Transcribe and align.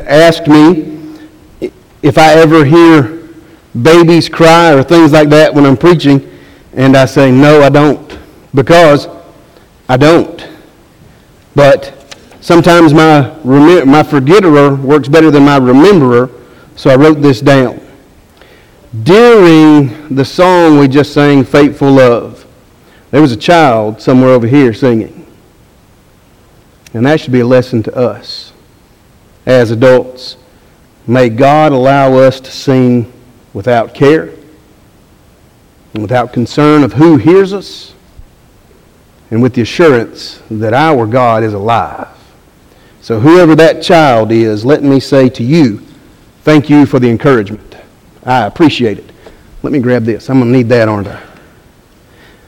asked 0.00 0.46
me 0.46 0.94
if 2.02 2.18
I 2.18 2.34
ever 2.34 2.64
hear 2.64 3.28
babies 3.82 4.28
cry 4.28 4.72
or 4.72 4.82
things 4.82 5.12
like 5.12 5.28
that 5.30 5.52
when 5.52 5.66
I'm 5.66 5.76
preaching, 5.76 6.30
and 6.74 6.96
I 6.96 7.06
say, 7.06 7.30
no, 7.30 7.62
I 7.62 7.68
don't, 7.68 8.18
because 8.54 9.08
I 9.88 9.96
don't. 9.96 10.46
But 11.54 12.14
sometimes 12.40 12.92
my, 12.92 13.34
rem- 13.42 13.88
my 13.88 14.02
forgetterer 14.02 14.76
works 14.80 15.08
better 15.08 15.30
than 15.30 15.44
my 15.44 15.58
rememberer, 15.58 16.30
so 16.76 16.90
I 16.90 16.96
wrote 16.96 17.20
this 17.20 17.40
down. 17.40 17.80
During 19.02 20.14
the 20.14 20.24
song 20.24 20.78
we 20.78 20.88
just 20.88 21.12
sang, 21.12 21.44
Faithful 21.44 21.92
Love, 21.92 22.46
there 23.10 23.20
was 23.20 23.32
a 23.32 23.36
child 23.36 24.00
somewhere 24.00 24.30
over 24.30 24.46
here 24.46 24.72
singing. 24.72 25.26
And 26.92 27.06
that 27.06 27.20
should 27.20 27.32
be 27.32 27.40
a 27.40 27.46
lesson 27.46 27.82
to 27.84 27.96
us 27.96 28.53
as 29.46 29.70
adults. 29.70 30.36
May 31.06 31.28
God 31.28 31.72
allow 31.72 32.14
us 32.14 32.40
to 32.40 32.50
sing 32.50 33.12
without 33.52 33.94
care 33.94 34.30
and 35.92 36.02
without 36.02 36.32
concern 36.32 36.82
of 36.82 36.92
who 36.92 37.16
hears 37.16 37.52
us 37.52 37.94
and 39.30 39.42
with 39.42 39.54
the 39.54 39.62
assurance 39.62 40.42
that 40.50 40.72
our 40.72 41.06
God 41.06 41.42
is 41.42 41.52
alive. 41.52 42.08
So, 43.00 43.20
whoever 43.20 43.54
that 43.56 43.82
child 43.82 44.32
is, 44.32 44.64
let 44.64 44.82
me 44.82 44.98
say 44.98 45.28
to 45.28 45.42
you, 45.42 45.78
thank 46.42 46.70
you 46.70 46.86
for 46.86 46.98
the 46.98 47.10
encouragement. 47.10 47.76
I 48.24 48.46
appreciate 48.46 48.98
it. 48.98 49.10
Let 49.62 49.72
me 49.72 49.78
grab 49.78 50.04
this. 50.04 50.30
I'm 50.30 50.40
going 50.40 50.52
to 50.52 50.56
need 50.56 50.68
that, 50.70 50.88
aren't 50.88 51.08
I? 51.08 51.20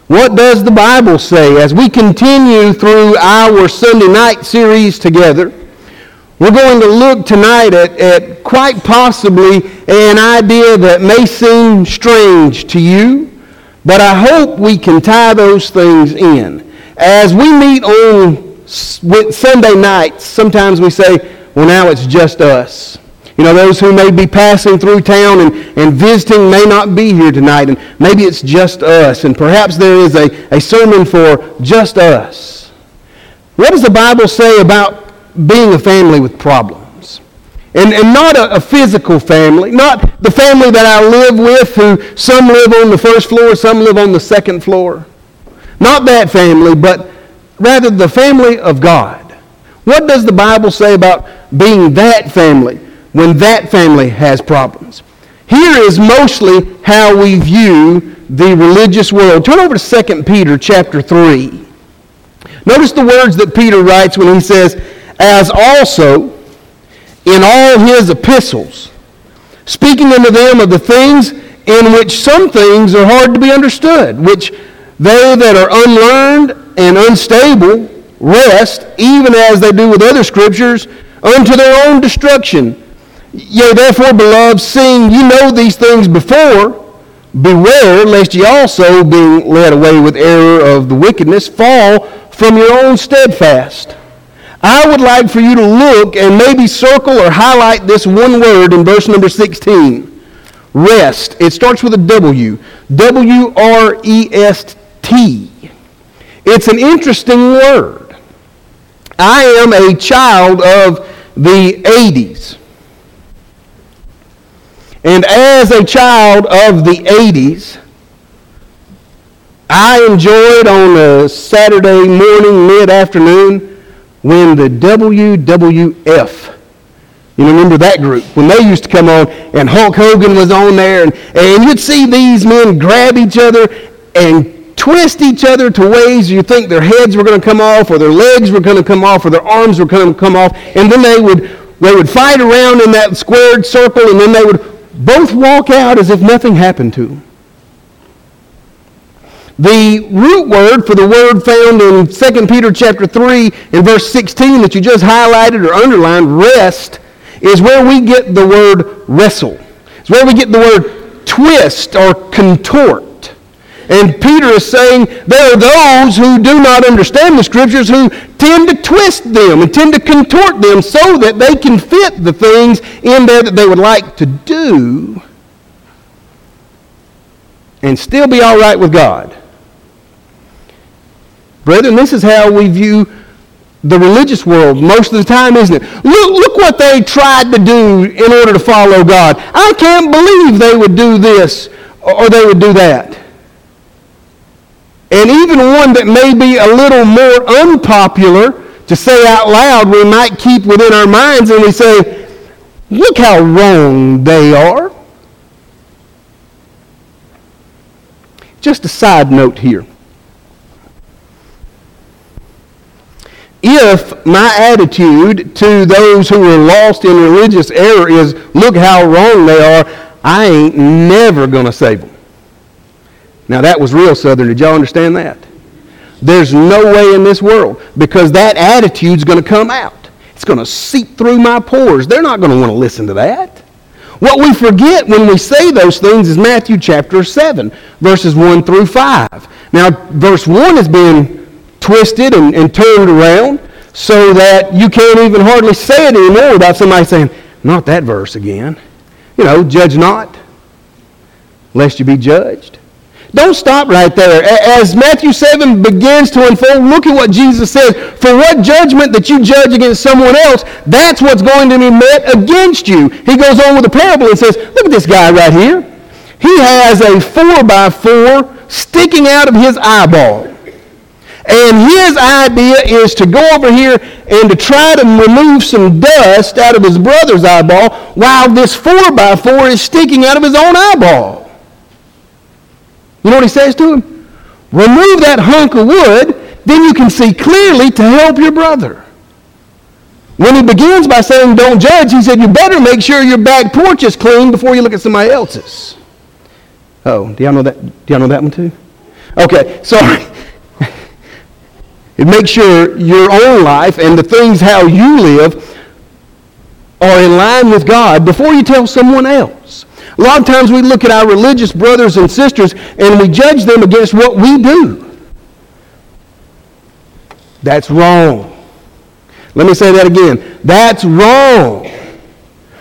What 0.06 0.36
does 0.36 0.62
the 0.62 0.70
Bible 0.70 1.18
say 1.18 1.60
as 1.60 1.74
we 1.74 1.88
continue 1.88 2.72
through 2.72 3.16
our 3.16 3.68
Sunday 3.68 4.08
night 4.08 4.46
series 4.46 4.98
together? 4.98 5.52
We're 6.38 6.50
going 6.50 6.82
to 6.82 6.86
look 6.86 7.24
tonight 7.24 7.72
at, 7.72 7.98
at 7.98 8.44
quite 8.44 8.84
possibly 8.84 9.56
an 9.88 10.18
idea 10.18 10.76
that 10.76 11.00
may 11.00 11.24
seem 11.24 11.86
strange 11.86 12.66
to 12.66 12.78
you, 12.78 13.32
but 13.86 14.02
I 14.02 14.14
hope 14.14 14.58
we 14.58 14.76
can 14.76 15.00
tie 15.00 15.32
those 15.32 15.70
things 15.70 16.12
in. 16.12 16.70
As 16.98 17.32
we 17.32 17.50
meet 17.50 17.82
on 17.84 18.66
Sunday 18.66 19.74
nights, 19.76 20.26
sometimes 20.26 20.78
we 20.78 20.90
say, 20.90 21.16
well, 21.54 21.66
now 21.66 21.88
it's 21.88 22.04
just 22.04 22.42
us. 22.42 22.98
You 23.38 23.44
know, 23.44 23.54
those 23.54 23.80
who 23.80 23.94
may 23.94 24.10
be 24.10 24.26
passing 24.26 24.78
through 24.78 25.00
town 25.00 25.40
and, 25.40 25.54
and 25.78 25.94
visiting 25.94 26.50
may 26.50 26.64
not 26.64 26.94
be 26.94 27.14
here 27.14 27.32
tonight, 27.32 27.70
and 27.70 27.80
maybe 27.98 28.24
it's 28.24 28.42
just 28.42 28.82
us, 28.82 29.24
and 29.24 29.36
perhaps 29.36 29.78
there 29.78 29.96
is 29.96 30.14
a, 30.14 30.54
a 30.54 30.60
sermon 30.60 31.06
for 31.06 31.54
just 31.62 31.96
us. 31.96 32.68
What 33.56 33.70
does 33.70 33.82
the 33.82 33.90
Bible 33.90 34.28
say 34.28 34.60
about 34.60 35.05
being 35.46 35.74
a 35.74 35.78
family 35.78 36.20
with 36.20 36.38
problems. 36.38 37.20
And, 37.74 37.92
and 37.92 38.14
not 38.14 38.36
a, 38.36 38.56
a, 38.56 38.60
physical 38.60 39.20
family, 39.20 39.70
not 39.70 40.22
the 40.22 40.30
family 40.30 40.70
that 40.70 40.86
I 40.86 41.06
live 41.06 41.38
with, 41.38 41.74
who 41.74 42.16
some 42.16 42.48
live 42.48 42.72
on 42.72 42.90
the 42.90 42.96
first 42.96 43.28
floor, 43.28 43.54
some 43.54 43.80
live 43.80 43.98
on 43.98 44.12
the 44.12 44.20
second 44.20 44.64
floor. 44.64 45.04
Not 45.78 46.06
that 46.06 46.30
family, 46.30 46.74
but 46.74 47.10
rather 47.58 47.90
the 47.90 48.08
family 48.08 48.58
of 48.58 48.80
God. 48.80 49.32
What 49.84 50.08
does 50.08 50.24
the 50.24 50.32
Bible 50.32 50.70
say 50.70 50.94
about 50.94 51.28
being 51.56 51.92
that 51.94 52.32
family 52.32 52.76
when 53.12 53.36
that 53.38 53.70
family 53.70 54.08
has 54.08 54.40
problems? 54.40 55.02
Here 55.46 55.76
is 55.82 55.98
mostly 55.98 56.76
how 56.82 57.16
we 57.16 57.38
view 57.38 58.16
the 58.28 58.56
religious 58.56 59.12
world. 59.12 59.44
Turn 59.44 59.60
over 59.60 59.78
to 59.78 60.02
2 60.02 60.24
Peter 60.24 60.58
chapter 60.58 61.00
3. 61.00 61.66
Notice 62.66 62.90
the 62.90 63.04
words 63.04 63.36
that 63.36 63.54
Peter 63.54 63.82
writes 63.82 64.18
when 64.18 64.34
he 64.34 64.40
says, 64.40 64.74
as 65.18 65.50
also 65.50 66.36
in 67.24 67.42
all 67.42 67.78
his 67.78 68.10
epistles, 68.10 68.90
speaking 69.64 70.12
unto 70.12 70.30
them 70.30 70.60
of 70.60 70.70
the 70.70 70.78
things 70.78 71.32
in 71.32 71.92
which 71.92 72.20
some 72.20 72.48
things 72.50 72.94
are 72.94 73.04
hard 73.04 73.34
to 73.34 73.40
be 73.40 73.50
understood, 73.50 74.18
which 74.18 74.50
they 74.98 75.34
that 75.36 75.56
are 75.56 75.68
unlearned 75.84 76.50
and 76.78 76.96
unstable 76.96 77.90
wrest, 78.20 78.86
even 78.98 79.34
as 79.34 79.60
they 79.60 79.72
do 79.72 79.90
with 79.90 80.02
other 80.02 80.22
scriptures, 80.22 80.86
unto 81.22 81.56
their 81.56 81.88
own 81.88 82.00
destruction. 82.00 82.82
Yea, 83.32 83.72
therefore, 83.74 84.14
beloved, 84.14 84.60
seeing 84.60 85.10
you 85.10 85.28
know 85.28 85.50
these 85.50 85.76
things 85.76 86.06
before, 86.06 86.84
beware 87.42 88.06
lest 88.06 88.34
ye 88.34 88.44
also, 88.44 89.02
being 89.02 89.48
led 89.48 89.72
away 89.72 90.00
with 90.00 90.16
error 90.16 90.64
of 90.64 90.88
the 90.88 90.94
wickedness, 90.94 91.48
fall 91.48 92.06
from 92.30 92.56
your 92.56 92.72
own 92.84 92.96
steadfast 92.96 93.96
I 94.62 94.86
would 94.88 95.00
like 95.00 95.30
for 95.30 95.40
you 95.40 95.54
to 95.54 95.66
look 95.66 96.16
and 96.16 96.38
maybe 96.38 96.66
circle 96.66 97.18
or 97.18 97.30
highlight 97.30 97.86
this 97.86 98.06
one 98.06 98.40
word 98.40 98.72
in 98.72 98.84
verse 98.84 99.08
number 99.08 99.28
16. 99.28 100.12
Wrest. 100.72 101.36
It 101.40 101.52
starts 101.52 101.82
with 101.82 101.94
a 101.94 101.98
W. 101.98 102.58
W 102.94 103.54
R 103.56 104.00
E 104.02 104.28
S 104.32 104.76
T. 105.02 105.50
It's 106.44 106.68
an 106.68 106.78
interesting 106.78 107.38
word. 107.38 108.16
I 109.18 109.44
am 109.44 109.72
a 109.72 109.96
child 109.96 110.62
of 110.62 111.08
the 111.34 111.82
80s. 111.82 112.58
And 115.04 115.24
as 115.24 115.70
a 115.70 115.84
child 115.84 116.46
of 116.46 116.84
the 116.84 116.96
80s, 117.04 117.80
I 119.70 120.06
enjoyed 120.08 120.66
on 120.66 120.96
a 120.96 121.28
Saturday 121.28 122.06
morning, 122.06 122.66
mid 122.66 122.90
afternoon, 122.90 123.75
when 124.26 124.56
the 124.56 124.68
WWF, 124.68 126.54
you 127.36 127.46
remember 127.46 127.78
that 127.78 128.00
group, 128.00 128.24
when 128.36 128.48
they 128.48 128.58
used 128.58 128.82
to 128.82 128.90
come 128.90 129.08
on 129.08 129.28
and 129.54 129.70
Hulk 129.70 129.94
Hogan 129.94 130.34
was 130.34 130.50
on 130.50 130.74
there 130.74 131.04
and, 131.04 131.14
and 131.36 131.62
you'd 131.62 131.78
see 131.78 132.06
these 132.06 132.44
men 132.44 132.76
grab 132.76 133.16
each 133.16 133.38
other 133.38 133.68
and 134.16 134.76
twist 134.76 135.22
each 135.22 135.44
other 135.44 135.70
to 135.70 135.88
ways 135.88 136.28
you 136.28 136.42
think 136.42 136.68
their 136.68 136.80
heads 136.80 137.16
were 137.16 137.22
going 137.22 137.40
to 137.40 137.44
come 137.44 137.60
off 137.60 137.88
or 137.88 137.98
their 137.98 138.10
legs 138.10 138.50
were 138.50 138.58
going 138.58 138.76
to 138.76 138.82
come 138.82 139.04
off 139.04 139.24
or 139.24 139.30
their 139.30 139.46
arms 139.46 139.78
were 139.78 139.86
going 139.86 140.12
to 140.12 140.18
come 140.18 140.34
off 140.34 140.52
and 140.74 140.90
then 140.90 141.02
they 141.02 141.20
would 141.20 141.48
they 141.78 141.94
would 141.94 142.10
fight 142.10 142.40
around 142.40 142.80
in 142.80 142.90
that 142.90 143.16
squared 143.16 143.64
circle 143.64 144.10
and 144.10 144.18
then 144.18 144.32
they 144.32 144.44
would 144.44 144.60
both 145.04 145.32
walk 145.34 145.70
out 145.70 146.00
as 146.00 146.10
if 146.10 146.20
nothing 146.20 146.56
happened 146.56 146.92
to 146.94 147.06
them. 147.06 147.25
The 149.58 150.06
root 150.10 150.48
word 150.48 150.82
for 150.82 150.94
the 150.94 151.08
word 151.08 151.40
found 151.40 151.80
in 151.80 152.06
2 152.06 152.46
Peter 152.46 152.70
chapter 152.70 153.06
3 153.06 153.50
and 153.72 153.84
verse 153.84 154.10
16 154.12 154.60
that 154.60 154.74
you 154.74 154.82
just 154.82 155.02
highlighted 155.02 155.66
or 155.66 155.72
underlined, 155.72 156.38
wrest, 156.38 157.00
is 157.40 157.62
where 157.62 157.84
we 157.84 158.02
get 158.02 158.34
the 158.34 158.46
word 158.46 159.02
wrestle. 159.08 159.58
It's 159.98 160.10
where 160.10 160.26
we 160.26 160.34
get 160.34 160.52
the 160.52 160.58
word 160.58 161.26
twist 161.26 161.96
or 161.96 162.14
contort. 162.30 163.34
And 163.88 164.20
Peter 164.20 164.46
is 164.46 164.68
saying 164.68 165.06
there 165.26 165.54
are 165.54 165.56
those 165.56 166.16
who 166.16 166.42
do 166.42 166.60
not 166.60 166.84
understand 166.84 167.38
the 167.38 167.44
scriptures 167.44 167.88
who 167.88 168.10
tend 168.36 168.68
to 168.68 168.82
twist 168.82 169.32
them 169.32 169.62
and 169.62 169.72
tend 169.72 169.94
to 169.94 170.00
contort 170.00 170.60
them 170.60 170.82
so 170.82 171.16
that 171.18 171.38
they 171.38 171.54
can 171.54 171.78
fit 171.78 172.22
the 172.22 172.32
things 172.32 172.80
in 173.02 173.24
there 173.24 173.42
that 173.42 173.54
they 173.54 173.66
would 173.66 173.78
like 173.78 174.16
to 174.16 174.26
do 174.26 175.22
and 177.82 177.98
still 177.98 178.26
be 178.26 178.42
all 178.42 178.58
right 178.58 178.78
with 178.78 178.92
God. 178.92 179.36
Brethren, 181.66 181.96
this 181.96 182.12
is 182.12 182.22
how 182.22 182.48
we 182.48 182.68
view 182.68 183.10
the 183.82 183.98
religious 183.98 184.46
world 184.46 184.80
most 184.80 185.12
of 185.12 185.18
the 185.18 185.24
time, 185.24 185.56
isn't 185.56 185.82
it? 185.82 186.04
Look, 186.04 186.30
look 186.30 186.56
what 186.56 186.78
they 186.78 187.00
tried 187.00 187.52
to 187.52 187.58
do 187.58 188.04
in 188.04 188.32
order 188.32 188.52
to 188.52 188.58
follow 188.60 189.02
God. 189.02 189.34
I 189.36 189.72
can't 189.76 190.12
believe 190.12 190.60
they 190.60 190.76
would 190.76 190.94
do 190.94 191.18
this 191.18 191.68
or 192.00 192.30
they 192.30 192.46
would 192.46 192.60
do 192.60 192.72
that. 192.74 193.18
And 195.10 195.28
even 195.28 195.58
one 195.58 195.92
that 195.94 196.06
may 196.06 196.34
be 196.34 196.56
a 196.58 196.66
little 196.68 197.04
more 197.04 197.48
unpopular 197.60 198.62
to 198.86 198.94
say 198.94 199.26
out 199.26 199.48
loud, 199.48 199.90
we 199.90 200.04
might 200.04 200.38
keep 200.38 200.66
within 200.66 200.92
our 200.92 201.08
minds 201.08 201.50
and 201.50 201.62
we 201.62 201.72
say, 201.72 202.28
look 202.90 203.18
how 203.18 203.40
wrong 203.40 204.22
they 204.22 204.54
are. 204.54 204.92
Just 208.60 208.84
a 208.84 208.88
side 208.88 209.32
note 209.32 209.58
here. 209.58 209.84
If 213.62 214.24
my 214.26 214.54
attitude 214.58 215.56
to 215.56 215.84
those 215.86 216.28
who 216.28 216.42
are 216.44 216.58
lost 216.58 217.04
in 217.04 217.16
religious 217.16 217.70
error 217.70 218.08
is, 218.08 218.34
look 218.54 218.76
how 218.76 219.04
wrong 219.04 219.46
they 219.46 219.78
are, 219.78 219.86
I 220.22 220.46
ain't 220.46 220.76
never 220.76 221.46
going 221.46 221.66
to 221.66 221.72
save 221.72 222.00
them. 222.00 222.10
Now, 223.48 223.60
that 223.60 223.80
was 223.80 223.94
real 223.94 224.14
Southern. 224.14 224.48
Did 224.48 224.60
y'all 224.60 224.74
understand 224.74 225.16
that? 225.16 225.38
There's 226.20 226.52
no 226.52 226.84
way 226.92 227.14
in 227.14 227.22
this 227.22 227.42
world 227.42 227.80
because 227.96 228.32
that 228.32 228.56
attitude's 228.56 229.24
going 229.24 229.42
to 229.42 229.48
come 229.48 229.70
out. 229.70 230.10
It's 230.34 230.44
going 230.44 230.58
to 230.58 230.66
seep 230.66 231.16
through 231.16 231.38
my 231.38 231.60
pores. 231.60 232.06
They're 232.06 232.22
not 232.22 232.40
going 232.40 232.50
to 232.50 232.58
want 232.58 232.70
to 232.70 232.76
listen 232.76 233.06
to 233.06 233.14
that. 233.14 233.58
What 234.18 234.38
we 234.38 234.54
forget 234.54 235.06
when 235.06 235.26
we 235.26 235.36
say 235.36 235.70
those 235.70 235.98
things 235.98 236.28
is 236.28 236.38
Matthew 236.38 236.78
chapter 236.78 237.22
7, 237.22 237.70
verses 238.00 238.34
1 238.34 238.64
through 238.64 238.86
5. 238.86 239.72
Now, 239.72 239.90
verse 240.10 240.46
1 240.46 240.76
has 240.76 240.88
been 240.88 241.35
twisted 241.86 242.34
and, 242.34 242.54
and 242.54 242.74
turned 242.74 243.08
around 243.08 243.60
so 243.92 244.34
that 244.34 244.74
you 244.74 244.90
can't 244.90 245.18
even 245.20 245.40
hardly 245.40 245.72
say 245.72 246.08
it 246.08 246.14
anymore 246.14 246.52
without 246.52 246.76
somebody 246.76 247.04
saying, 247.04 247.30
not 247.62 247.86
that 247.86 248.02
verse 248.02 248.36
again. 248.36 248.78
You 249.36 249.44
know, 249.44 249.64
judge 249.64 249.96
not, 249.96 250.36
lest 251.74 251.98
you 251.98 252.04
be 252.04 252.16
judged. 252.16 252.78
Don't 253.32 253.54
stop 253.54 253.88
right 253.88 254.14
there. 254.14 254.42
As 254.80 254.96
Matthew 254.96 255.32
7 255.32 255.82
begins 255.82 256.30
to 256.30 256.46
unfold, 256.46 256.84
look 256.84 257.06
at 257.06 257.14
what 257.14 257.30
Jesus 257.30 257.70
says. 257.70 257.94
For 258.18 258.34
what 258.34 258.62
judgment 258.62 259.12
that 259.12 259.28
you 259.28 259.42
judge 259.42 259.72
against 259.72 260.02
someone 260.02 260.34
else, 260.34 260.64
that's 260.86 261.20
what's 261.20 261.42
going 261.42 261.68
to 261.68 261.78
be 261.78 261.90
met 261.90 262.34
against 262.34 262.88
you. 262.88 263.08
He 263.08 263.36
goes 263.36 263.60
on 263.60 263.76
with 263.76 263.84
a 263.84 263.90
parable 263.90 264.28
and 264.28 264.38
says, 264.38 264.56
look 264.56 264.86
at 264.86 264.90
this 264.90 265.06
guy 265.06 265.30
right 265.30 265.52
here. 265.52 265.82
He 266.40 266.58
has 266.60 267.00
a 267.00 267.20
four 267.20 267.62
by 267.62 267.90
four 267.90 268.56
sticking 268.68 269.26
out 269.26 269.48
of 269.48 269.54
his 269.54 269.78
eyeball. 269.78 270.55
And 271.48 271.90
his 271.90 272.16
idea 272.16 273.00
is 273.02 273.14
to 273.14 273.26
go 273.26 273.48
over 273.54 273.72
here 273.72 273.98
and 274.28 274.50
to 274.50 274.56
try 274.56 274.96
to 274.96 275.02
remove 275.02 275.62
some 275.62 276.00
dust 276.00 276.58
out 276.58 276.76
of 276.76 276.82
his 276.82 276.98
brother's 276.98 277.44
eyeball 277.44 277.90
while 278.14 278.52
this 278.52 278.74
4 278.74 279.12
by 279.12 279.36
4 279.36 279.68
is 279.68 279.80
sticking 279.80 280.24
out 280.24 280.36
of 280.36 280.42
his 280.42 280.56
own 280.56 280.74
eyeball. 280.76 281.50
You 283.22 283.30
know 283.30 283.36
what 283.36 283.44
he 283.44 283.48
says 283.48 283.74
to 283.76 283.94
him? 283.94 284.28
Remove 284.72 285.20
that 285.20 285.38
hunk 285.40 285.74
of 285.74 285.86
wood, 285.86 286.60
then 286.64 286.82
you 286.82 286.92
can 286.92 287.10
see 287.10 287.32
clearly 287.32 287.90
to 287.92 288.02
help 288.02 288.38
your 288.38 288.52
brother. 288.52 289.04
When 290.36 290.54
he 290.54 290.62
begins 290.62 291.06
by 291.06 291.20
saying 291.20 291.56
don't 291.56 291.80
judge, 291.80 292.12
he 292.12 292.22
said 292.22 292.40
you 292.40 292.48
better 292.48 292.80
make 292.80 293.00
sure 293.00 293.22
your 293.22 293.38
back 293.38 293.72
porch 293.72 294.02
is 294.02 294.16
clean 294.16 294.50
before 294.50 294.74
you 294.74 294.82
look 294.82 294.92
at 294.92 295.00
somebody 295.00 295.30
else's. 295.30 295.96
Oh, 297.04 297.32
do 297.32 297.44
y'all 297.44 297.52
know 297.52 297.62
that? 297.62 297.80
Do 297.80 298.12
y'all 298.12 298.18
know 298.18 298.28
that 298.28 298.42
one 298.42 298.50
too? 298.50 298.72
Okay, 299.38 299.80
sorry. 299.84 300.26
Make 302.24 302.48
sure 302.48 302.96
your 302.98 303.30
own 303.30 303.62
life 303.62 303.98
and 303.98 304.18
the 304.18 304.22
things 304.22 304.60
how 304.60 304.86
you 304.86 305.20
live 305.20 305.78
are 307.00 307.22
in 307.22 307.36
line 307.36 307.70
with 307.70 307.86
God 307.86 308.24
before 308.24 308.54
you 308.54 308.62
tell 308.62 308.86
someone 308.86 309.26
else. 309.26 309.84
A 310.18 310.22
lot 310.22 310.40
of 310.40 310.46
times 310.46 310.72
we 310.72 310.80
look 310.80 311.04
at 311.04 311.10
our 311.10 311.28
religious 311.28 311.72
brothers 311.72 312.16
and 312.16 312.30
sisters 312.30 312.72
and 312.98 313.20
we 313.20 313.28
judge 313.28 313.64
them 313.64 313.82
against 313.82 314.14
what 314.14 314.36
we 314.36 314.62
do. 314.62 315.02
That's 317.62 317.90
wrong. 317.90 318.52
Let 319.54 319.66
me 319.66 319.74
say 319.74 319.92
that 319.92 320.06
again. 320.06 320.58
That's 320.64 321.04
wrong. 321.04 321.90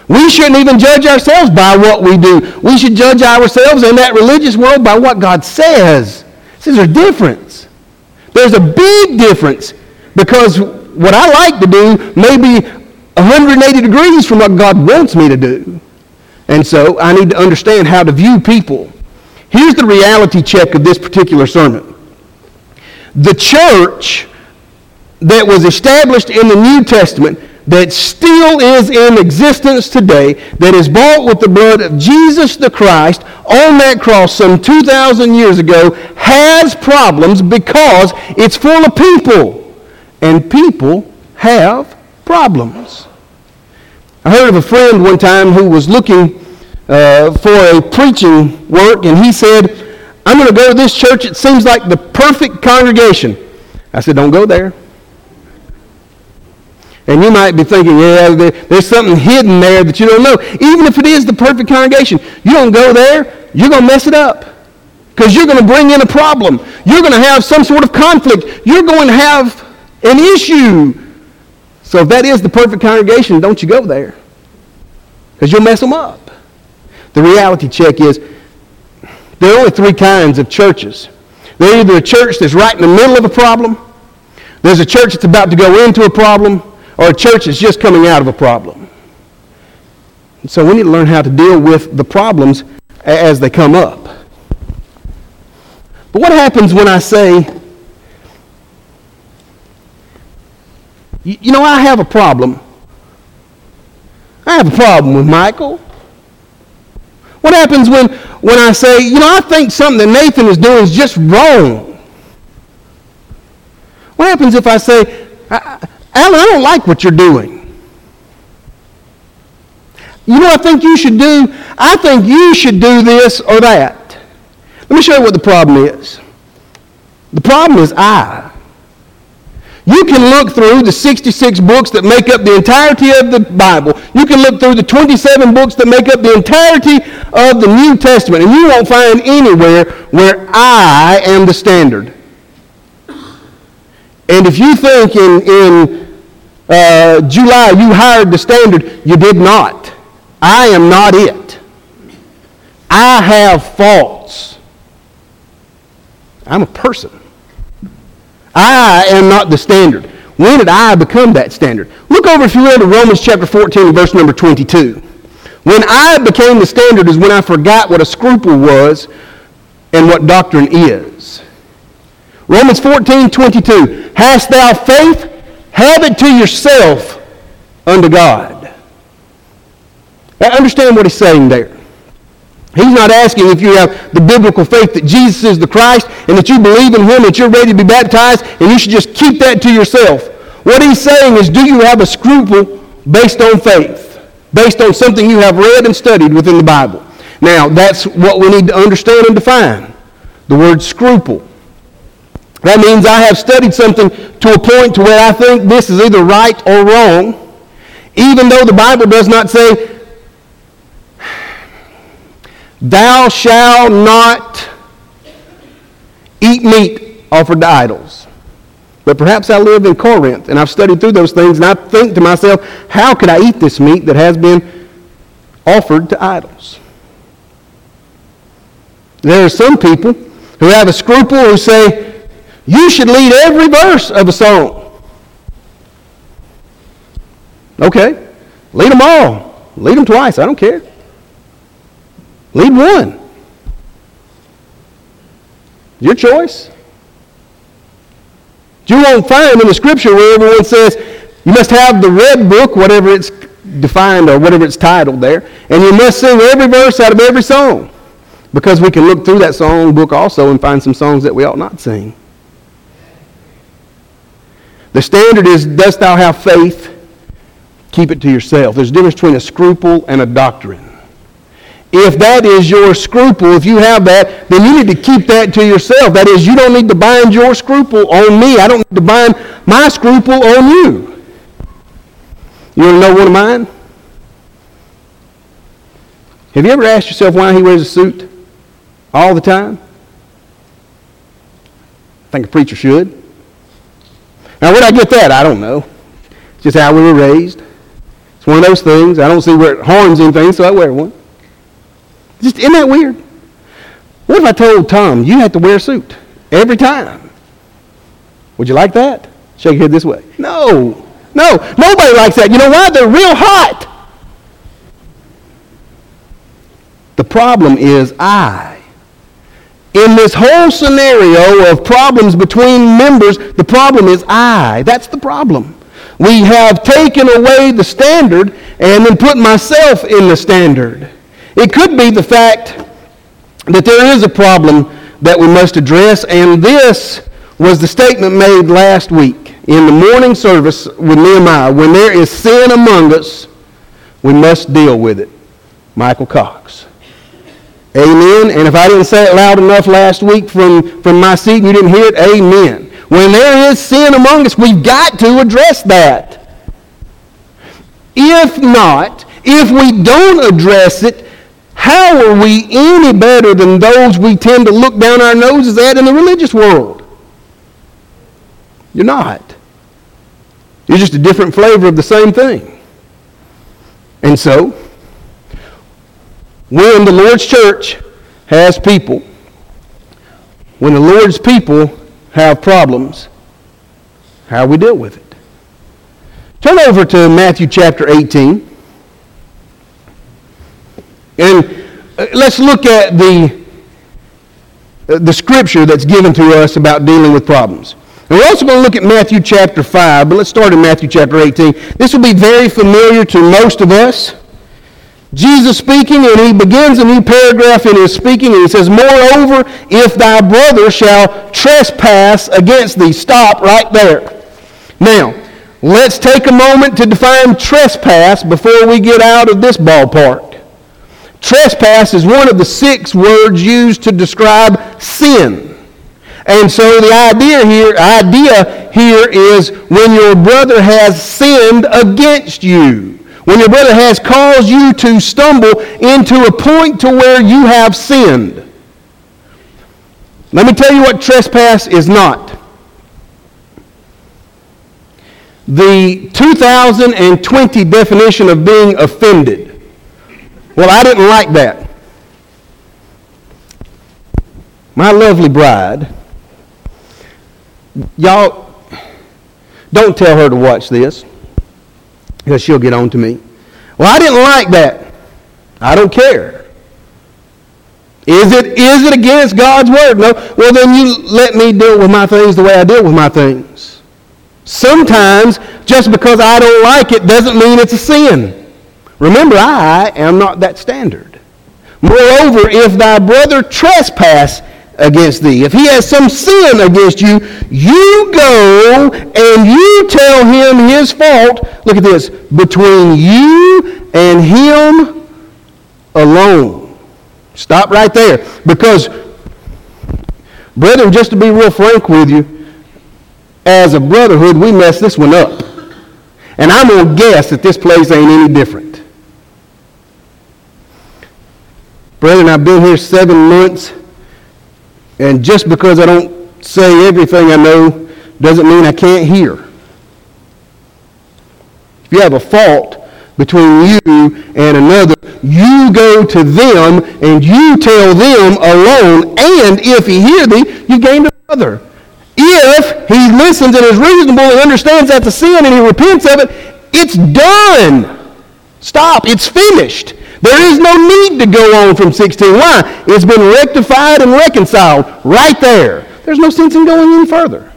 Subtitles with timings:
[0.08, 2.60] We shouldn't even judge ourselves by what we do.
[2.62, 6.24] We should judge ourselves in that religious world by what God says.
[6.62, 7.65] There's a difference.
[8.36, 9.74] There's a big difference
[10.14, 12.68] because what I like to do may be
[13.16, 15.80] 180 degrees from what God wants me to do.
[16.50, 18.92] And so I need to understand how to view people.
[19.50, 21.96] Here's the reality check of this particular sermon.
[23.16, 24.28] The church
[25.22, 30.88] that was established in the New Testament that still is in existence today, that is
[30.88, 35.92] bought with the blood of Jesus the Christ on that cross some 2,000 years ago,
[36.16, 39.74] has problems because it's full of people.
[40.22, 43.08] And people have problems.
[44.24, 46.40] I heard of a friend one time who was looking
[46.88, 49.86] uh, for a preaching work, and he said,
[50.26, 51.26] I'm going to go to this church.
[51.26, 53.38] It seems like the perfect congregation.
[53.94, 54.74] I said, Don't go there.
[57.08, 60.38] And you might be thinking, yeah, there's something hidden there that you don't know.
[60.54, 64.08] Even if it is the perfect congregation, you don't go there, you're going to mess
[64.08, 64.46] it up.
[65.16, 66.60] Because you're going to bring in a problem.
[66.86, 68.66] You're going to have some sort of conflict.
[68.66, 69.64] You're going to have
[70.04, 70.94] an issue.
[71.84, 74.16] So if that is the perfect congregation, don't you go there.
[75.34, 76.32] Because you'll mess them up.
[77.14, 78.20] The reality check is
[79.40, 81.08] there are only three kinds of churches.
[81.58, 83.78] There's either a church that's right in the middle of a problem,
[84.62, 86.62] there's a church that's about to go into a problem,
[86.98, 88.90] or a church that's just coming out of a problem.
[90.42, 92.64] And so we need to learn how to deal with the problems
[93.04, 94.04] as they come up.
[96.12, 97.46] But what happens when I say,
[101.24, 102.60] you know, I have a problem.
[104.46, 105.78] I have a problem with Michael.
[107.42, 108.10] What happens when,
[108.42, 112.00] when I say, you know, I think something that Nathan is doing is just wrong?
[114.16, 115.28] What happens if I say,
[116.16, 117.56] Alan, I don't like what you're doing.
[120.26, 121.54] You know I think you should do?
[121.78, 124.18] I think you should do this or that.
[124.90, 126.20] Let me show you what the problem is.
[127.34, 128.52] The problem is I.
[129.86, 133.94] You can look through the 66 books that make up the entirety of the Bible.
[134.16, 136.96] You can look through the 27 books that make up the entirety
[137.34, 142.14] of the New Testament, and you won't find anywhere where I am the standard.
[144.28, 146.05] And if you think in, in
[146.70, 149.02] uh, July, you hired the standard.
[149.06, 149.94] You did not.
[150.42, 151.60] I am not it.
[152.90, 154.58] I have faults.
[156.46, 157.12] I'm a person.
[158.54, 160.06] I am not the standard.
[160.38, 161.92] When did I become that standard?
[162.10, 165.02] Look over, if you will, to Romans chapter 14, verse number 22.
[165.64, 169.08] When I became the standard is when I forgot what a scruple was
[169.94, 171.42] and what doctrine is.
[172.48, 174.12] Romans 14, 22.
[174.16, 175.35] Hast thou faith?
[175.76, 177.22] Have it to yourself
[177.86, 178.74] unto God.
[180.40, 181.76] Now understand what he's saying there.
[182.76, 186.38] He's not asking if you have the biblical faith that Jesus is the Christ and
[186.38, 189.14] that you believe in him, that you're ready to be baptized, and you should just
[189.14, 190.28] keep that to yourself.
[190.64, 194.20] What he's saying is, do you have a scruple based on faith,
[194.54, 197.06] based on something you have read and studied within the Bible?
[197.42, 199.94] Now, that's what we need to understand and define
[200.48, 201.46] the word scruple.
[202.66, 206.02] That means I have studied something to a point to where I think this is
[206.02, 207.56] either right or wrong,
[208.16, 210.00] even though the Bible does not say,
[212.82, 214.68] Thou shalt not
[216.42, 218.26] eat meat offered to idols.
[219.04, 222.16] But perhaps I live in Corinth and I've studied through those things and I think
[222.16, 224.90] to myself, how could I eat this meat that has been
[225.68, 226.80] offered to idols?
[229.22, 232.15] There are some people who have a scruple who say,
[232.66, 234.82] you should lead every verse of a song.
[237.80, 238.28] Okay,
[238.74, 239.46] lead them all.
[239.78, 240.40] Lead them twice.
[240.40, 240.82] I don't care.
[242.54, 243.20] Lead one.
[246.00, 246.72] Your choice.
[248.88, 250.96] You won't find in the scripture where everyone says
[251.44, 253.32] you must have the red book, whatever it's
[253.80, 257.42] defined or whatever it's titled there, and you must sing every verse out of every
[257.42, 257.90] song.
[258.54, 261.44] Because we can look through that song book also and find some songs that we
[261.44, 262.16] ought not sing.
[264.96, 266.90] The standard is, dost thou have faith?
[267.92, 268.78] Keep it to yourself.
[268.78, 270.90] There's a difference between a scruple and a doctrine.
[271.92, 275.54] If that is your scruple, if you have that, then you need to keep that
[275.56, 276.14] to yourself.
[276.14, 278.58] That is, you don't need to bind your scruple on me.
[278.58, 279.36] I don't need to bind
[279.66, 281.22] my scruple on you.
[282.78, 283.68] You want to know one of mine?
[286.54, 288.32] Have you ever asked yourself why he wears a suit
[289.14, 289.78] all the time?
[292.28, 293.25] I think a preacher should.
[294.66, 295.32] Now, where did I get that?
[295.32, 295.86] I don't know.
[296.56, 297.62] It's just how we were raised.
[298.38, 299.20] It's one of those things.
[299.20, 301.14] I don't see where it harms anything, so I wear one.
[302.42, 303.16] Just isn't that weird?
[304.26, 306.18] What if I told Tom you had to wear a suit
[306.52, 307.30] every time?
[308.58, 309.30] Would you like that?
[309.58, 310.26] Shake your head this way.
[310.40, 311.06] No.
[311.36, 311.58] No.
[311.78, 312.50] Nobody likes that.
[312.52, 312.90] You know why?
[312.90, 313.88] They're real hot.
[317.18, 318.75] The problem is I.
[319.96, 324.84] In this whole scenario of problems between members, the problem is I.
[324.84, 325.74] That's the problem.
[326.20, 331.10] We have taken away the standard and then put myself in the standard.
[331.56, 332.86] It could be the fact
[333.68, 338.64] that there is a problem that we must address, and this was the statement made
[338.64, 341.72] last week in the morning service with Nehemiah.
[341.72, 343.48] When there is sin among us,
[344.24, 345.30] we must deal with it.
[345.96, 346.86] Michael Cox.
[347.96, 348.52] Amen.
[348.52, 351.68] And if I didn't say it loud enough last week from, from my seat and
[351.68, 352.92] you didn't hear it, amen.
[353.08, 356.50] When there is sin among us, we've got to address that.
[358.16, 361.26] If not, if we don't address it,
[361.74, 365.98] how are we any better than those we tend to look down our noses at
[365.98, 367.04] in the religious world?
[368.94, 369.56] You're not.
[370.88, 372.82] You're just a different flavor of the same thing.
[374.22, 374.72] And so,
[376.70, 377.98] when the Lord's church
[378.48, 379.22] has people,
[380.80, 381.98] when the Lord's people
[382.32, 383.30] have problems,
[384.48, 385.36] how we deal with it.
[386.62, 388.68] Turn over to Matthew chapter 18.
[391.38, 391.66] And
[392.18, 393.66] uh, let's look at the,
[395.10, 397.96] uh, the scripture that's given to us about dealing with problems.
[398.30, 401.08] And we're also going to look at Matthew chapter 5, but let's start in Matthew
[401.08, 401.74] chapter 18.
[401.98, 404.34] This will be very familiar to most of us.
[405.34, 409.64] Jesus speaking, and he begins a new paragraph in his speaking, and he says, Moreover,
[409.90, 413.12] if thy brother shall trespass against thee.
[413.12, 414.44] Stop right there.
[415.00, 415.34] Now,
[415.82, 420.62] let's take a moment to define trespass before we get out of this ballpark.
[421.42, 425.78] Trespass is one of the six words used to describe sin.
[426.48, 433.20] And so the idea here, idea here is when your brother has sinned against you.
[433.46, 437.96] When your brother has caused you to stumble into a point to where you have
[437.96, 438.62] sinned.
[440.52, 442.60] Let me tell you what trespass is not.
[445.68, 449.82] The 2020 definition of being offended.
[450.76, 451.90] Well, I didn't like that.
[454.96, 456.08] My lovely bride,
[458.18, 458.74] y'all,
[459.92, 461.26] don't tell her to watch this
[462.46, 463.40] because she'll get on to me.
[463.98, 465.14] Well, I didn't like that.
[465.82, 466.66] I don't care.
[468.28, 470.18] Is it, is it against God's word?
[470.18, 470.34] No.
[470.58, 473.30] Well, then you let me deal with my things the way I deal with my
[473.30, 474.02] things.
[474.64, 478.72] Sometimes, just because I don't like it doesn't mean it's a sin.
[479.20, 481.40] Remember, I am not that standard.
[482.02, 484.62] Moreover, if thy brother trespass
[484.98, 490.88] against thee, if he has some sin against you, you go and you tell him
[490.90, 491.64] his fault.
[491.86, 492.30] Look at this.
[492.30, 495.28] Between you and him
[496.16, 496.98] alone.
[497.56, 498.46] Stop right there.
[498.66, 499.10] Because,
[500.76, 502.66] brethren, just to be real frank with you,
[503.66, 505.64] as a brotherhood, we messed this one up.
[506.58, 509.02] And I'm going to guess that this place ain't any different.
[512.20, 513.92] Brethren, I've been here seven months,
[515.20, 518.10] and just because I don't say everything I know
[518.42, 519.54] doesn't mean I can't hear.
[522.06, 523.02] If you have a fault
[523.38, 530.06] between you and another, you go to them and you tell them alone, and if
[530.08, 531.82] he hear thee, you gain another.
[532.38, 536.40] If he listens and is reasonable and understands that's a sin and he repents of
[536.40, 536.52] it,
[536.94, 538.36] it's done.
[538.82, 539.28] Stop.
[539.28, 540.14] It's finished.
[540.42, 542.54] There is no need to go on from 16.
[542.54, 543.04] Why?
[543.08, 546.08] It's been rectified and reconciled right there.
[546.24, 547.72] There's no sense in going any further.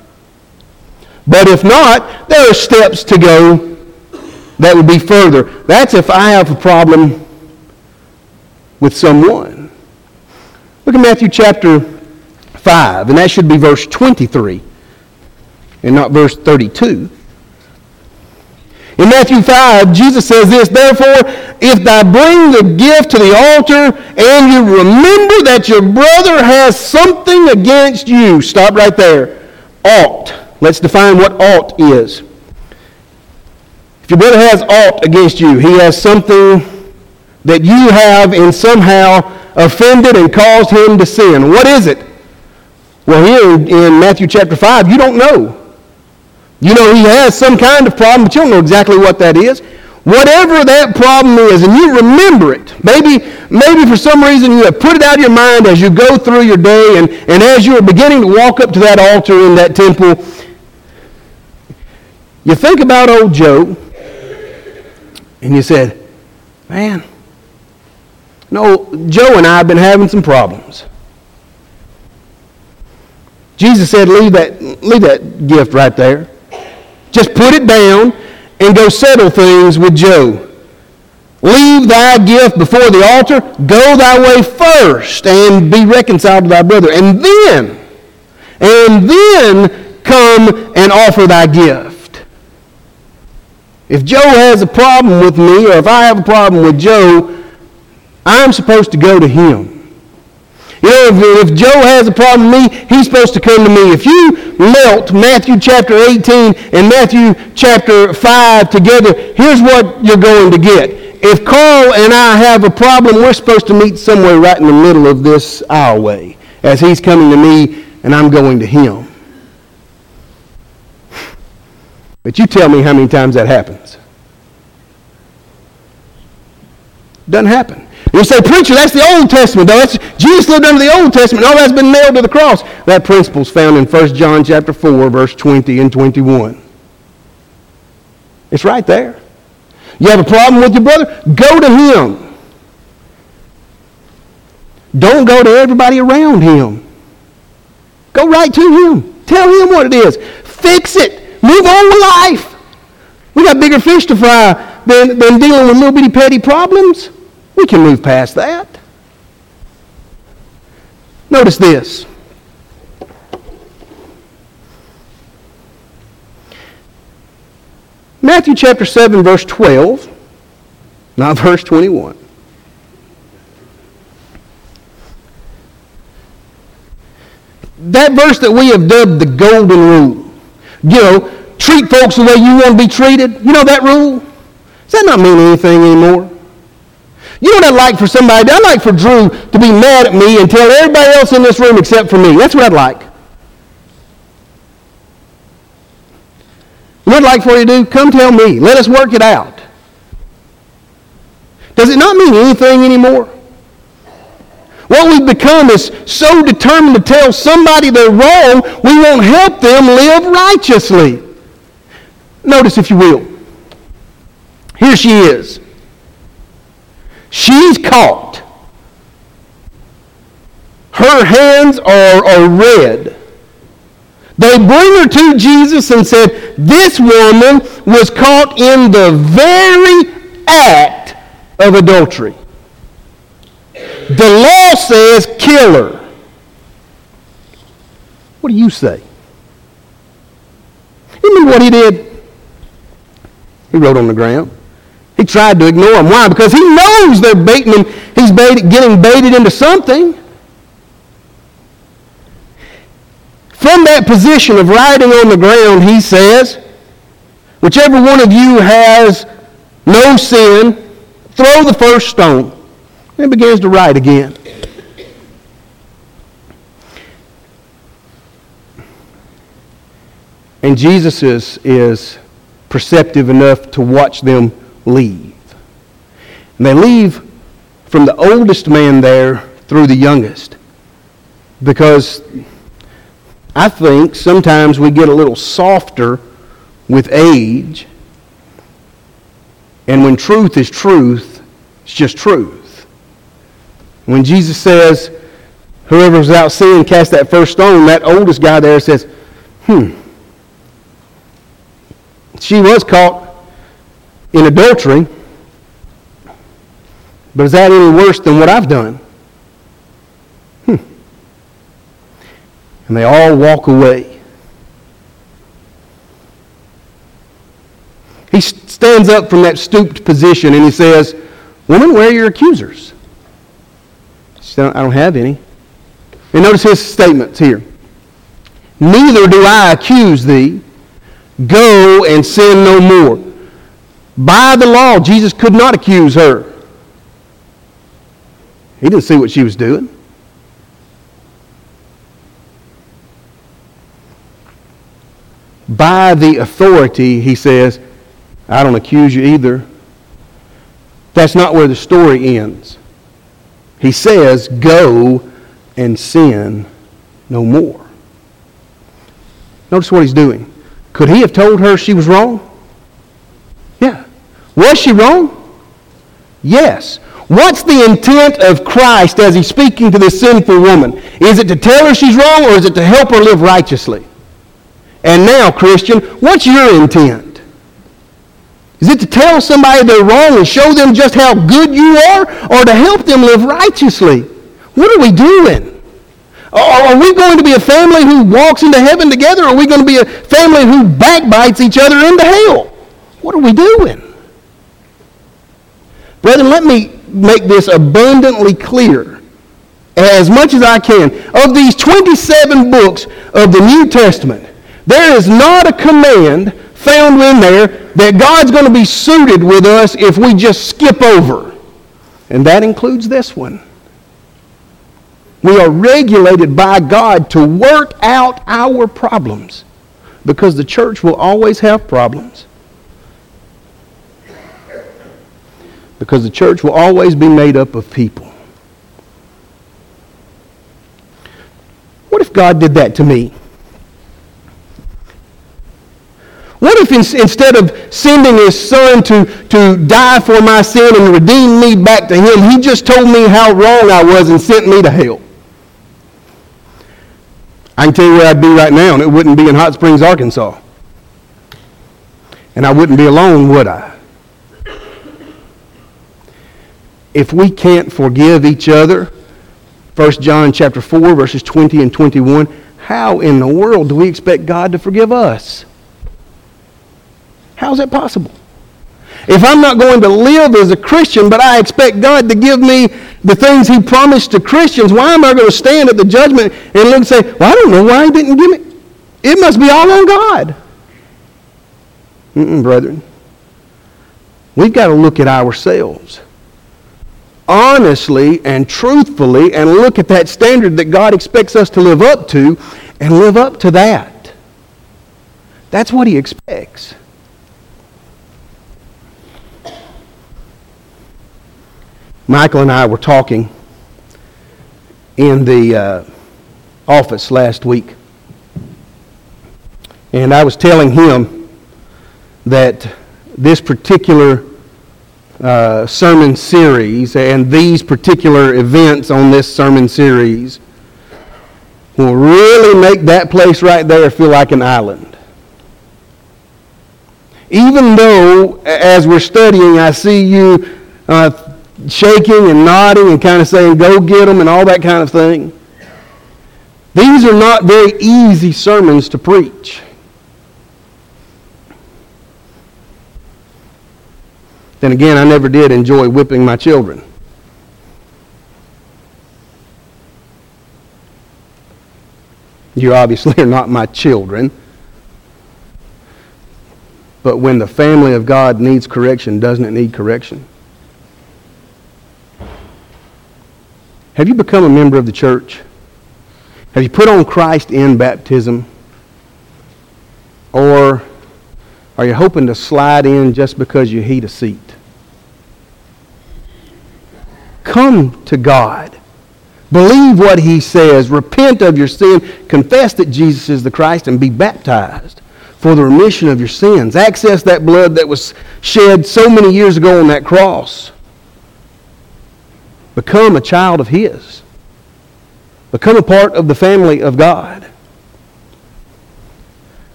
[1.26, 3.76] But if not, there are steps to go
[4.58, 5.44] that would be further.
[5.64, 7.24] That's if I have a problem
[8.80, 9.70] with someone.
[10.84, 14.62] Look at Matthew chapter 5, and that should be verse 23
[15.82, 17.10] and not verse 32.
[18.98, 23.96] In Matthew 5, Jesus says this, Therefore, if thou bring the gift to the altar
[24.16, 29.48] and you remember that your brother has something against you, stop right there.
[29.84, 30.32] Ought.
[30.60, 32.22] Let's define what ought is.
[34.02, 36.64] If your brother has ought against you, he has something
[37.44, 39.20] that you have and somehow
[39.54, 41.50] offended and caused him to sin.
[41.50, 42.04] What is it?
[43.06, 45.54] Well, here in Matthew chapter 5, you don't know.
[46.60, 49.36] You know he has some kind of problem, but you don't know exactly what that
[49.36, 49.62] is.
[50.08, 52.72] Whatever that problem is, and you remember it.
[52.82, 55.90] Maybe, maybe for some reason you have put it out of your mind as you
[55.90, 58.98] go through your day, and, and as you are beginning to walk up to that
[58.98, 60.24] altar in that temple,
[62.44, 63.76] you think about old Joe,
[65.42, 66.02] and you said,
[66.70, 67.04] Man,
[68.50, 70.86] no, Joe and I have been having some problems.
[73.58, 76.30] Jesus said, leave that, leave that gift right there.
[77.10, 78.14] Just put it down
[78.60, 80.48] and go settle things with Joe.
[81.40, 83.40] Leave thy gift before the altar.
[83.64, 86.90] Go thy way first and be reconciled to thy brother.
[86.90, 87.78] And then,
[88.60, 92.24] and then come and offer thy gift.
[93.88, 97.44] If Joe has a problem with me, or if I have a problem with Joe,
[98.26, 99.77] I'm supposed to go to him.
[100.82, 103.70] You know, if, if, Joe has a problem with me, he's supposed to come to
[103.70, 103.92] me.
[103.92, 110.52] If you melt Matthew chapter 18 and Matthew chapter 5 together, here's what you're going
[110.52, 110.90] to get.
[111.20, 114.72] If Carl and I have a problem, we're supposed to meet somewhere right in the
[114.72, 119.08] middle of this aisleway as he's coming to me and I'm going to him.
[122.22, 123.96] But you tell me how many times that happens.
[127.28, 127.87] Doesn't happen.
[128.12, 129.78] You say, preacher, that's the Old Testament, though.
[129.78, 131.44] That's, Jesus lived under the Old Testament.
[131.44, 132.62] All that's been nailed to the cross.
[132.84, 136.62] That principle is found in 1 John chapter 4, verse 20 and 21.
[138.50, 139.20] It's right there.
[139.98, 141.22] You have a problem with your brother?
[141.34, 142.34] Go to him.
[144.98, 146.84] Don't go to everybody around him.
[148.12, 149.24] Go right to him.
[149.26, 150.16] Tell him what it is.
[150.44, 151.42] Fix it.
[151.42, 152.54] Move on with life.
[153.34, 154.54] We got bigger fish to fry
[154.86, 157.10] than, than dealing with little bitty petty problems.
[157.58, 158.68] We can move past that.
[161.28, 162.06] Notice this.
[168.22, 170.08] Matthew chapter 7, verse 12,
[171.16, 172.16] not verse 21.
[177.78, 180.30] That verse that we have dubbed the golden rule.
[180.84, 183.44] You know, treat folks the way you want to be treated.
[183.44, 184.20] You know that rule?
[184.88, 186.37] Does that not mean anything anymore?
[187.40, 188.50] You know what I'd like for somebody?
[188.50, 191.60] I'd like for Drew to be mad at me and tell everybody else in this
[191.60, 192.36] room except for me.
[192.36, 193.02] That's what I'd like.
[197.04, 197.84] What I'd like for you to do?
[197.86, 198.58] Come tell me.
[198.58, 199.60] Let us work it out.
[201.74, 203.26] Does it not mean anything anymore?
[204.88, 209.86] What we've become is so determined to tell somebody they're wrong, we won't help them
[209.86, 211.22] live righteously.
[212.42, 213.26] Notice, if you will.
[214.78, 215.60] Here she is.
[217.30, 218.42] She's caught.
[220.92, 223.16] Her hands are, are red.
[224.38, 231.16] They bring her to Jesus and said, This woman was caught in the very act
[231.58, 232.34] of adultery.
[233.72, 236.10] The law says, kill her.
[238.40, 239.02] What do you say?
[241.22, 242.22] You remember what he did?
[243.70, 244.50] He wrote on the ground.
[245.18, 246.06] He tried to ignore them.
[246.06, 246.28] Why?
[246.28, 247.84] Because he knows they're baiting him.
[248.14, 250.14] He's baited, getting baited into something.
[253.48, 256.60] From that position of riding on the ground, he says,
[257.60, 259.26] whichever one of you has
[259.84, 260.74] no sin,
[261.32, 262.54] throw the first stone.
[263.18, 264.36] And begins to write again.
[270.62, 272.18] And Jesus is, is
[272.68, 274.52] perceptive enough to watch them
[274.88, 275.34] leave.
[276.56, 277.22] And they leave
[277.86, 280.56] from the oldest man there through the youngest.
[281.62, 282.22] Because
[283.54, 286.20] I think sometimes we get a little softer
[286.88, 287.86] with age.
[289.86, 291.42] And when truth is truth,
[291.84, 292.86] it's just truth.
[294.06, 295.10] When Jesus says,
[295.86, 299.04] whoever is without sin cast that first stone, that oldest guy there says,
[299.64, 299.90] hmm.
[302.40, 303.27] She was caught
[304.32, 305.06] in adultery,
[307.34, 308.94] but is that any worse than what I've done?
[310.66, 310.76] Hmm.
[312.88, 314.20] And they all walk away.
[318.30, 321.14] He stands up from that stooped position and he says,
[321.66, 322.92] Woman, where are your accusers?
[324.40, 325.38] She said, I don't have any.
[326.32, 327.62] And notice his statements here.
[328.80, 330.60] Neither do I accuse thee.
[331.46, 333.27] Go and sin no more.
[334.18, 336.52] By the law, Jesus could not accuse her.
[338.80, 339.88] He didn't see what she was doing.
[345.68, 347.78] By the authority, he says,
[348.48, 349.64] I don't accuse you either.
[351.14, 352.76] That's not where the story ends.
[353.78, 355.30] He says, Go
[355.76, 356.66] and sin
[357.28, 357.86] no more.
[359.70, 360.52] Notice what he's doing.
[360.92, 362.47] Could he have told her she was wrong?
[364.58, 365.36] Was she wrong?
[366.42, 366.96] Yes.
[367.28, 370.98] What's the intent of Christ as he's speaking to this sinful woman?
[371.20, 374.04] Is it to tell her she's wrong or is it to help her live righteously?
[375.04, 377.40] And now, Christian, what's your intent?
[378.80, 382.22] Is it to tell somebody they're wrong and show them just how good you are
[382.50, 384.22] or to help them live righteously?
[384.74, 385.80] What are we doing?
[386.52, 389.44] Are we going to be a family who walks into heaven together?
[389.44, 392.64] Or are we going to be a family who backbites each other into hell?
[393.22, 394.07] What are we doing?
[396.22, 399.20] Brethren, let me make this abundantly clear
[399.96, 401.12] as much as I can.
[401.34, 403.04] Of these 27 books
[403.34, 404.48] of the New Testament,
[404.86, 409.66] there is not a command found in there that God's going to be suited with
[409.66, 411.54] us if we just skip over.
[412.30, 413.60] And that includes this one.
[415.42, 419.64] We are regulated by God to work out our problems
[420.26, 422.46] because the church will always have problems.
[425.98, 428.26] Because the church will always be made up of people.
[432.08, 433.32] What if God did that to me?
[436.58, 441.14] What if in, instead of sending his son to, to die for my sin and
[441.14, 444.66] redeem me back to him, he just told me how wrong I was and sent
[444.66, 445.20] me to hell?
[447.76, 449.74] I can tell you where I'd be right now, and it wouldn't be in Hot
[449.74, 450.60] Springs, Arkansas.
[452.56, 453.97] And I wouldn't be alone, would I?
[457.18, 459.10] If we can't forgive each other,
[459.96, 464.46] 1 John chapter 4, verses 20 and 21, how in the world do we expect
[464.46, 465.64] God to forgive us?
[467.56, 468.30] How is that possible?
[469.26, 472.60] If I'm not going to live as a Christian, but I expect God to give
[472.60, 472.86] me
[473.24, 476.52] the things He promised to Christians, why am I going to stand at the judgment
[476.52, 478.76] and look and say, well, I don't know why He didn't give me?
[479.24, 480.54] It must be all on God.
[482.36, 483.02] Mm-mm, brethren.
[484.54, 486.20] We've got to look at ourselves
[487.48, 492.28] honestly and truthfully and look at that standard that God expects us to live up
[492.28, 492.58] to
[493.00, 494.32] and live up to that.
[495.70, 496.94] That's what He expects.
[502.26, 503.48] Michael and I were talking
[505.16, 506.04] in the uh,
[506.86, 507.94] office last week.
[510.12, 511.48] And I was telling him
[512.44, 512.94] that
[513.36, 514.44] this particular
[515.40, 520.60] uh, sermon series and these particular events on this sermon series
[521.96, 525.16] will really make that place right there feel like an island.
[527.50, 531.30] Even though, as we're studying, I see you uh,
[531.88, 535.10] shaking and nodding and kind of saying, go get them and all that kind of
[535.10, 535.52] thing.
[536.94, 539.82] These are not very easy sermons to preach.
[544.80, 547.02] Then again, I never did enjoy whipping my children.
[552.74, 554.50] You obviously are not my children.
[557.22, 560.46] But when the family of God needs correction, doesn't it need correction?
[564.14, 565.60] Have you become a member of the church?
[566.72, 568.64] Have you put on Christ in baptism?
[571.98, 574.76] Are you hoping to slide in just because you heat a seat?
[577.64, 578.98] Come to God.
[579.72, 581.10] Believe what he says.
[581.10, 582.20] Repent of your sin.
[582.48, 585.20] Confess that Jesus is the Christ and be baptized
[585.58, 586.94] for the remission of your sins.
[586.94, 590.92] Access that blood that was shed so many years ago on that cross.
[592.94, 594.42] Become a child of his.
[595.72, 597.68] Become a part of the family of God.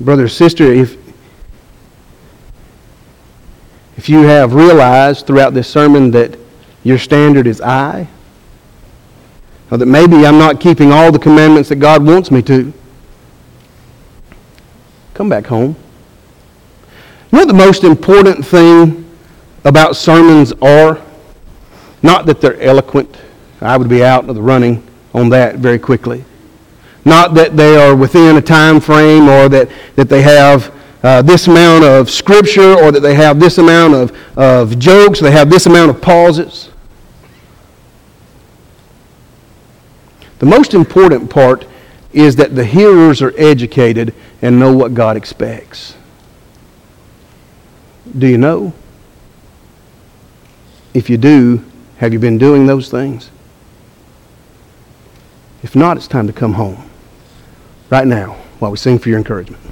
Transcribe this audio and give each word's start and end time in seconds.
Brother 0.00 0.28
sister, 0.28 0.72
if, 0.72 0.96
if 4.00 4.08
you 4.08 4.22
have 4.22 4.54
realized 4.54 5.26
throughout 5.26 5.52
this 5.52 5.68
sermon 5.68 6.10
that 6.10 6.38
your 6.84 6.96
standard 6.96 7.46
is 7.46 7.60
I, 7.60 8.08
or 9.70 9.76
that 9.76 9.84
maybe 9.84 10.24
I'm 10.24 10.38
not 10.38 10.58
keeping 10.58 10.90
all 10.90 11.12
the 11.12 11.18
commandments 11.18 11.68
that 11.68 11.76
God 11.76 12.02
wants 12.02 12.30
me 12.30 12.40
to, 12.44 12.72
come 15.12 15.28
back 15.28 15.44
home. 15.44 15.76
You 17.30 17.36
know 17.36 17.38
what 17.40 17.48
the 17.48 17.52
most 17.52 17.84
important 17.84 18.42
thing 18.42 19.04
about 19.64 19.96
sermons 19.96 20.54
are? 20.62 20.98
Not 22.02 22.24
that 22.24 22.40
they're 22.40 22.58
eloquent. 22.58 23.14
I 23.60 23.76
would 23.76 23.90
be 23.90 24.02
out 24.02 24.26
of 24.26 24.34
the 24.34 24.40
running 24.40 24.82
on 25.12 25.28
that 25.28 25.56
very 25.56 25.78
quickly. 25.78 26.24
Not 27.04 27.34
that 27.34 27.54
they 27.54 27.76
are 27.76 27.94
within 27.94 28.38
a 28.38 28.40
time 28.40 28.80
frame 28.80 29.28
or 29.28 29.50
that, 29.50 29.68
that 29.96 30.08
they 30.08 30.22
have 30.22 30.74
uh, 31.02 31.22
this 31.22 31.46
amount 31.46 31.84
of 31.84 32.10
scripture 32.10 32.74
or 32.74 32.92
that 32.92 33.00
they 33.00 33.14
have 33.14 33.40
this 33.40 33.58
amount 33.58 33.94
of, 33.94 34.38
of 34.38 34.78
jokes, 34.78 35.20
they 35.20 35.30
have 35.30 35.48
this 35.48 35.66
amount 35.66 35.90
of 35.90 36.02
pauses. 36.02 36.70
The 40.38 40.46
most 40.46 40.74
important 40.74 41.30
part 41.30 41.66
is 42.12 42.36
that 42.36 42.54
the 42.54 42.64
hearers 42.64 43.22
are 43.22 43.32
educated 43.36 44.14
and 44.42 44.58
know 44.58 44.74
what 44.74 44.94
God 44.94 45.16
expects. 45.16 45.96
Do 48.18 48.26
you 48.26 48.38
know? 48.38 48.72
If 50.92 51.08
you 51.08 51.16
do, 51.16 51.64
have 51.98 52.12
you 52.12 52.18
been 52.18 52.38
doing 52.38 52.66
those 52.66 52.90
things? 52.90 53.30
If 55.62 55.76
not, 55.76 55.96
it's 55.96 56.08
time 56.08 56.26
to 56.26 56.32
come 56.32 56.54
home 56.54 56.90
right 57.90 58.06
now 58.06 58.32
while 58.58 58.70
we 58.70 58.76
sing 58.76 58.98
for 58.98 59.08
your 59.08 59.18
encouragement. 59.18 59.62